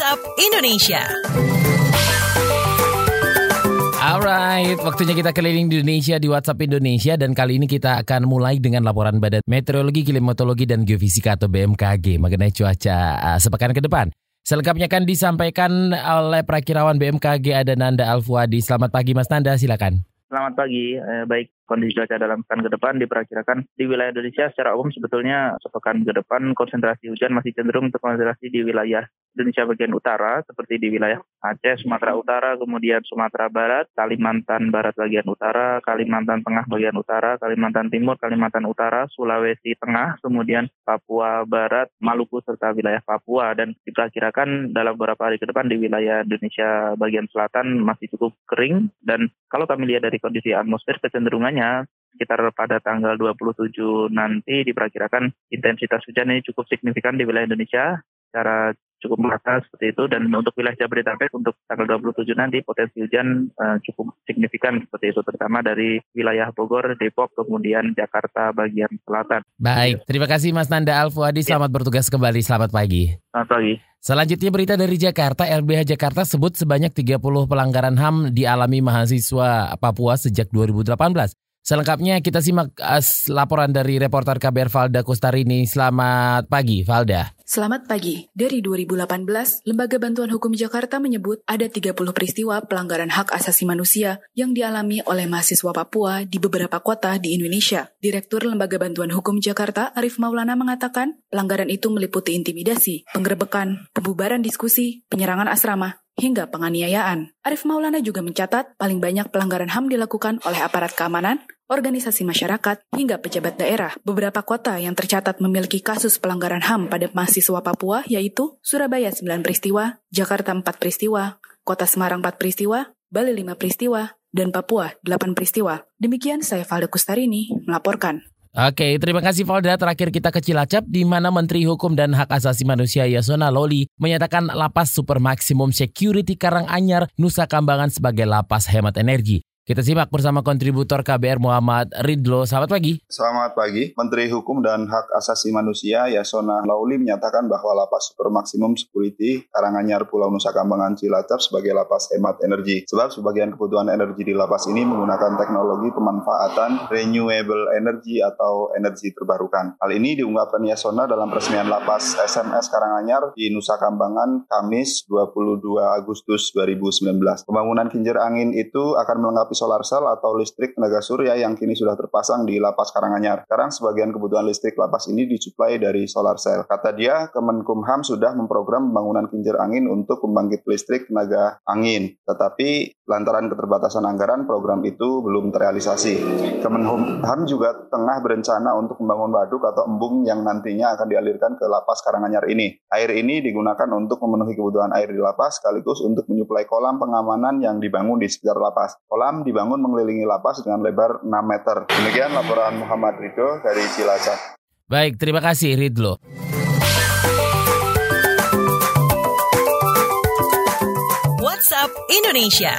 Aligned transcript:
WhatsApp 0.00 0.24
Indonesia. 0.40 1.02
Alright, 4.00 4.80
waktunya 4.80 5.12
kita 5.12 5.36
keliling 5.36 5.68
di 5.68 5.84
Indonesia 5.84 6.16
di 6.16 6.24
WhatsApp 6.24 6.64
Indonesia 6.64 7.20
dan 7.20 7.36
kali 7.36 7.60
ini 7.60 7.68
kita 7.68 8.00
akan 8.00 8.24
mulai 8.24 8.56
dengan 8.56 8.80
laporan 8.80 9.20
Badan 9.20 9.44
Meteorologi, 9.44 10.08
Klimatologi 10.08 10.64
dan 10.64 10.88
Geofisika 10.88 11.36
atau 11.36 11.52
BMKG 11.52 12.16
mengenai 12.16 12.48
cuaca 12.48 12.96
uh, 13.20 13.36
sepekan 13.36 13.76
ke 13.76 13.84
depan. 13.84 14.08
Selengkapnya 14.40 14.88
akan 14.88 15.04
disampaikan 15.04 15.92
oleh 15.92 16.48
Prakirawan 16.48 16.96
BMKG 16.96 17.60
ada 17.60 17.76
Nanda 17.76 18.08
Alfuadi. 18.08 18.64
Selamat 18.64 18.96
pagi 18.96 19.12
Mas 19.12 19.28
Nanda, 19.28 19.52
silakan. 19.60 20.00
Selamat 20.32 20.64
pagi, 20.64 20.96
eh, 20.96 21.28
baik 21.28 21.59
kondisi 21.70 21.94
cuaca 21.94 22.18
dalam 22.18 22.42
pekan 22.42 22.66
ke 22.66 22.70
depan 22.74 22.98
diperkirakan 22.98 23.58
di 23.78 23.86
wilayah 23.86 24.10
Indonesia 24.10 24.50
secara 24.50 24.74
umum 24.74 24.90
sebetulnya 24.90 25.54
sepekan 25.62 26.02
ke 26.02 26.10
depan 26.10 26.50
konsentrasi 26.58 27.14
hujan 27.14 27.30
masih 27.30 27.54
cenderung 27.54 27.94
terkonsentrasi 27.94 28.50
di 28.50 28.66
wilayah 28.66 29.06
Indonesia 29.38 29.62
bagian 29.62 29.94
utara 29.94 30.42
seperti 30.42 30.82
di 30.82 30.90
wilayah 30.90 31.22
Aceh, 31.40 31.80
Sumatera 31.80 32.12
Utara, 32.18 32.58
kemudian 32.60 33.00
Sumatera 33.06 33.48
Barat, 33.48 33.88
Kalimantan 33.96 34.68
Barat 34.68 34.92
bagian 34.92 35.24
utara, 35.24 35.80
Kalimantan 35.80 36.44
Tengah 36.44 36.68
bagian 36.68 36.92
utara, 36.98 37.40
Kalimantan 37.40 37.88
Timur, 37.88 38.20
Kalimantan 38.20 38.68
Utara, 38.68 39.08
Sulawesi 39.08 39.72
Tengah, 39.80 40.20
kemudian 40.20 40.68
Papua 40.84 41.48
Barat, 41.48 41.88
Maluku 41.96 42.44
serta 42.44 42.76
wilayah 42.76 43.00
Papua. 43.00 43.56
Dan 43.56 43.72
diperkirakan 43.88 44.76
dalam 44.76 45.00
beberapa 45.00 45.32
hari 45.32 45.40
ke 45.40 45.48
depan 45.48 45.70
di 45.70 45.80
wilayah 45.80 46.26
Indonesia 46.28 46.92
bagian 47.00 47.24
selatan 47.32 47.80
masih 47.80 48.12
cukup 48.12 48.36
kering. 48.44 48.92
Dan 49.00 49.32
kalau 49.48 49.64
kami 49.64 49.88
lihat 49.88 50.04
dari 50.04 50.20
kondisi 50.20 50.52
atmosfer 50.52 51.00
kecenderungannya 51.00 51.59
sekitar 52.16 52.42
pada 52.52 52.82
tanggal 52.82 53.16
27 53.16 54.12
nanti 54.12 54.66
diperkirakan 54.66 55.32
intensitas 55.48 56.04
hujan 56.04 56.28
ini 56.34 56.44
cukup 56.44 56.68
signifikan 56.68 57.16
di 57.16 57.24
wilayah 57.24 57.48
Indonesia 57.48 58.02
secara 58.30 58.76
cukup 59.00 59.18
merata 59.18 59.58
seperti 59.64 59.96
itu 59.96 60.04
dan 60.12 60.28
untuk 60.28 60.52
wilayah 60.54 60.76
Jabodetabek 60.76 61.32
untuk 61.32 61.56
tanggal 61.64 61.98
27 61.98 62.36
nanti 62.36 62.60
potensi 62.60 63.00
hujan 63.00 63.48
uh, 63.56 63.80
cukup 63.80 64.12
signifikan 64.28 64.76
seperti 64.84 65.16
itu 65.16 65.20
terutama 65.24 65.64
dari 65.64 65.98
wilayah 66.12 66.52
Bogor, 66.52 66.94
Depok 67.00 67.32
kemudian 67.32 67.96
Jakarta 67.96 68.52
bagian 68.52 68.92
selatan. 69.02 69.40
Baik, 69.56 70.04
terima 70.04 70.28
kasih 70.28 70.52
Mas 70.52 70.68
Nanda 70.68 71.00
Alfuadi. 71.00 71.40
Selamat 71.40 71.72
ya. 71.72 71.74
bertugas 71.80 72.06
kembali. 72.12 72.40
Selamat 72.44 72.70
pagi. 72.70 73.16
Selamat 73.32 73.48
pagi. 73.48 73.74
Selanjutnya 74.00 74.48
berita 74.52 74.74
dari 74.80 74.96
Jakarta, 74.96 75.44
LBH 75.44 75.96
Jakarta 75.96 76.24
sebut 76.24 76.56
sebanyak 76.56 76.92
30 76.92 77.20
pelanggaran 77.20 77.96
HAM 78.00 78.32
dialami 78.32 78.80
mahasiswa 78.80 79.76
Papua 79.76 80.16
sejak 80.16 80.48
2018. 80.52 80.96
Selengkapnya 81.60 82.24
kita 82.24 82.40
simak 82.40 82.72
uh, 82.80 83.04
laporan 83.30 83.70
dari 83.70 84.00
reporter 84.00 84.40
KBR 84.40 84.72
Valda 84.72 85.00
Kustarini. 85.04 85.68
Selamat 85.68 86.48
pagi, 86.48 86.80
Valda. 86.82 87.39
Selamat 87.50 87.90
pagi. 87.90 88.30
Dari 88.30 88.62
2018, 88.62 89.66
Lembaga 89.66 89.98
Bantuan 89.98 90.30
Hukum 90.30 90.54
Jakarta 90.54 91.02
menyebut 91.02 91.42
ada 91.50 91.66
30 91.66 91.98
peristiwa 92.14 92.62
pelanggaran 92.62 93.10
hak 93.10 93.34
asasi 93.34 93.66
manusia 93.66 94.22
yang 94.38 94.54
dialami 94.54 95.02
oleh 95.02 95.26
mahasiswa 95.26 95.74
Papua 95.74 96.22
di 96.22 96.38
beberapa 96.38 96.78
kota 96.78 97.18
di 97.18 97.34
Indonesia. 97.34 97.90
Direktur 97.98 98.46
Lembaga 98.46 98.78
Bantuan 98.78 99.10
Hukum 99.10 99.42
Jakarta, 99.42 99.90
Arif 99.98 100.22
Maulana 100.22 100.54
mengatakan, 100.54 101.18
pelanggaran 101.26 101.66
itu 101.74 101.90
meliputi 101.90 102.38
intimidasi, 102.38 103.10
penggerebekan, 103.10 103.90
pembubaran 103.98 104.46
diskusi, 104.46 105.02
penyerangan 105.10 105.50
asrama, 105.50 106.06
hingga 106.14 106.54
penganiayaan. 106.54 107.34
Arif 107.42 107.66
Maulana 107.66 107.98
juga 107.98 108.22
mencatat 108.22 108.78
paling 108.78 109.02
banyak 109.02 109.26
pelanggaran 109.34 109.74
HAM 109.74 109.90
dilakukan 109.90 110.38
oleh 110.46 110.62
aparat 110.62 110.94
keamanan, 110.94 111.42
organisasi 111.70 112.26
masyarakat, 112.26 112.82
hingga 112.98 113.22
pejabat 113.22 113.54
daerah. 113.56 113.94
Beberapa 114.02 114.42
kota 114.42 114.76
yang 114.82 114.98
tercatat 114.98 115.38
memiliki 115.38 115.78
kasus 115.78 116.18
pelanggaran 116.18 116.66
HAM 116.66 116.90
pada 116.90 117.06
mahasiswa 117.14 117.62
Papua 117.62 118.02
yaitu 118.10 118.58
Surabaya 118.60 119.14
9 119.14 119.46
peristiwa, 119.46 120.02
Jakarta 120.10 120.50
4 120.50 120.66
peristiwa, 120.66 121.38
Kota 121.62 121.86
Semarang 121.86 122.18
4 122.20 122.34
peristiwa, 122.36 122.90
Bali 123.08 123.30
5 123.32 123.54
peristiwa, 123.54 124.18
dan 124.34 124.50
Papua 124.50 124.90
8 125.06 125.38
peristiwa. 125.38 125.86
Demikian 125.96 126.42
saya 126.42 126.66
Valda 126.66 126.90
Kustarini 126.90 127.54
melaporkan. 127.64 128.26
Oke, 128.50 128.98
terima 128.98 129.22
kasih 129.22 129.46
Valda. 129.46 129.78
Terakhir 129.78 130.10
kita 130.10 130.34
ke 130.34 130.42
Cilacap, 130.42 130.82
di 130.82 131.06
mana 131.06 131.30
Menteri 131.30 131.62
Hukum 131.62 131.94
dan 131.94 132.10
Hak 132.10 132.34
Asasi 132.34 132.66
Manusia 132.66 133.06
Yasona 133.06 133.46
Loli 133.46 133.86
menyatakan 133.94 134.50
lapas 134.50 134.90
super 134.90 135.22
maksimum 135.22 135.70
security 135.70 136.34
Karanganyar, 136.34 137.06
Nusa 137.14 137.46
Kambangan 137.46 137.94
sebagai 137.94 138.26
lapas 138.26 138.66
hemat 138.66 138.98
energi. 138.98 139.46
Kita 139.60 139.84
simak 139.84 140.08
bersama 140.08 140.40
kontributor 140.40 141.04
KBR 141.04 141.36
Muhammad 141.36 141.92
Ridlo. 142.00 142.48
Selamat 142.48 142.72
pagi. 142.72 142.96
Selamat 143.12 143.52
pagi. 143.52 143.92
Menteri 143.92 144.24
Hukum 144.32 144.64
dan 144.64 144.88
Hak 144.88 145.12
Asasi 145.12 145.52
Manusia 145.52 146.08
Yasona 146.08 146.64
Lauli 146.64 146.96
menyatakan 146.96 147.44
bahwa 147.44 147.76
lapas 147.76 148.08
super 148.08 148.32
maksimum 148.32 148.72
security 148.72 149.44
Karanganyar 149.52 150.08
Pulau 150.08 150.32
Nusa 150.32 150.56
Kambangan 150.56 150.96
Cilacap 150.96 151.44
sebagai 151.44 151.76
lapas 151.76 152.08
hemat 152.16 152.40
energi. 152.40 152.88
Sebab 152.88 153.12
sebagian 153.12 153.52
kebutuhan 153.52 153.92
energi 153.92 154.24
di 154.24 154.32
lapas 154.32 154.64
ini 154.64 154.80
menggunakan 154.80 155.36
teknologi 155.36 155.92
pemanfaatan 155.92 156.88
renewable 156.88 157.68
energy 157.76 158.24
atau 158.24 158.72
energi 158.72 159.12
terbarukan. 159.12 159.76
Hal 159.76 159.92
ini 159.92 160.16
diungkapkan 160.16 160.64
Yasona 160.64 161.04
dalam 161.04 161.28
peresmian 161.28 161.68
lapas 161.68 162.16
SMS 162.16 162.72
Karanganyar 162.72 163.36
di 163.36 163.52
Nusa 163.52 163.76
Kambangan 163.76 164.48
Kamis 164.48 165.04
22 165.04 165.60
Agustus 166.00 166.48
2019. 166.56 167.44
Pembangunan 167.44 167.92
kincir 167.92 168.16
angin 168.16 168.56
itu 168.56 168.96
akan 168.96 169.16
melengkapi 169.20 169.49
solar 169.52 169.82
cell 169.86 170.06
atau 170.08 170.36
listrik 170.36 170.74
tenaga 170.74 171.02
surya 171.02 171.36
yang 171.36 171.54
kini 171.54 171.74
sudah 171.74 171.94
terpasang 171.94 172.48
di 172.48 172.56
lapas 172.56 172.90
Karanganyar. 172.90 173.44
Sekarang 173.46 173.70
sebagian 173.72 174.10
kebutuhan 174.10 174.46
listrik 174.46 174.74
lapas 174.78 175.06
ini 175.10 175.26
disuplai 175.26 175.76
dari 175.78 176.06
solar 176.06 176.36
cell. 176.36 176.66
Kata 176.66 176.94
dia, 176.94 177.28
Kemenkumham 177.30 178.02
sudah 178.02 178.32
memprogram 178.34 178.90
pembangunan 178.90 179.26
kincir 179.30 179.56
angin 179.58 179.86
untuk 179.86 180.22
pembangkit 180.24 180.66
listrik 180.66 181.08
tenaga 181.10 181.60
angin. 181.66 182.14
Tetapi 182.26 183.00
lantaran 183.06 183.50
keterbatasan 183.50 184.06
anggaran, 184.06 184.46
program 184.46 184.82
itu 184.86 185.22
belum 185.22 185.50
terrealisasi. 185.50 186.14
Kemenkumham 186.62 187.40
juga 187.46 187.74
tengah 187.90 188.22
berencana 188.22 188.76
untuk 188.78 189.02
membangun 189.02 189.34
waduk 189.34 189.62
atau 189.66 189.86
embung 189.86 190.22
yang 190.22 190.46
nantinya 190.46 190.94
akan 190.94 191.06
dialirkan 191.10 191.58
ke 191.58 191.66
lapas 191.66 192.02
Karanganyar 192.06 192.46
ini. 192.46 192.78
Air 192.90 193.10
ini 193.14 193.42
digunakan 193.42 193.88
untuk 193.94 194.22
memenuhi 194.22 194.54
kebutuhan 194.54 194.94
air 194.94 195.10
di 195.10 195.18
lapas 195.18 195.58
sekaligus 195.58 196.00
untuk 196.02 196.26
menyuplai 196.30 196.64
kolam 196.66 197.02
pengamanan 197.02 197.58
yang 197.58 197.82
dibangun 197.82 198.22
di 198.22 198.30
sekitar 198.30 198.56
lapas. 198.56 198.94
Kolam 199.10 199.39
dibangun 199.42 199.80
mengelilingi 199.80 200.28
lapas 200.28 200.62
dengan 200.62 200.84
lebar 200.84 201.24
6 201.24 201.30
meter. 201.44 201.76
Demikian 201.88 202.30
laporan 202.36 202.78
Muhammad 202.80 203.18
Ridho 203.18 203.60
dari 203.64 203.84
Cilacap. 203.90 204.60
Baik, 204.90 205.16
terima 205.16 205.38
kasih 205.38 205.78
Ridlo. 205.78 206.18
WhatsApp 211.40 211.92
Indonesia. 212.10 212.74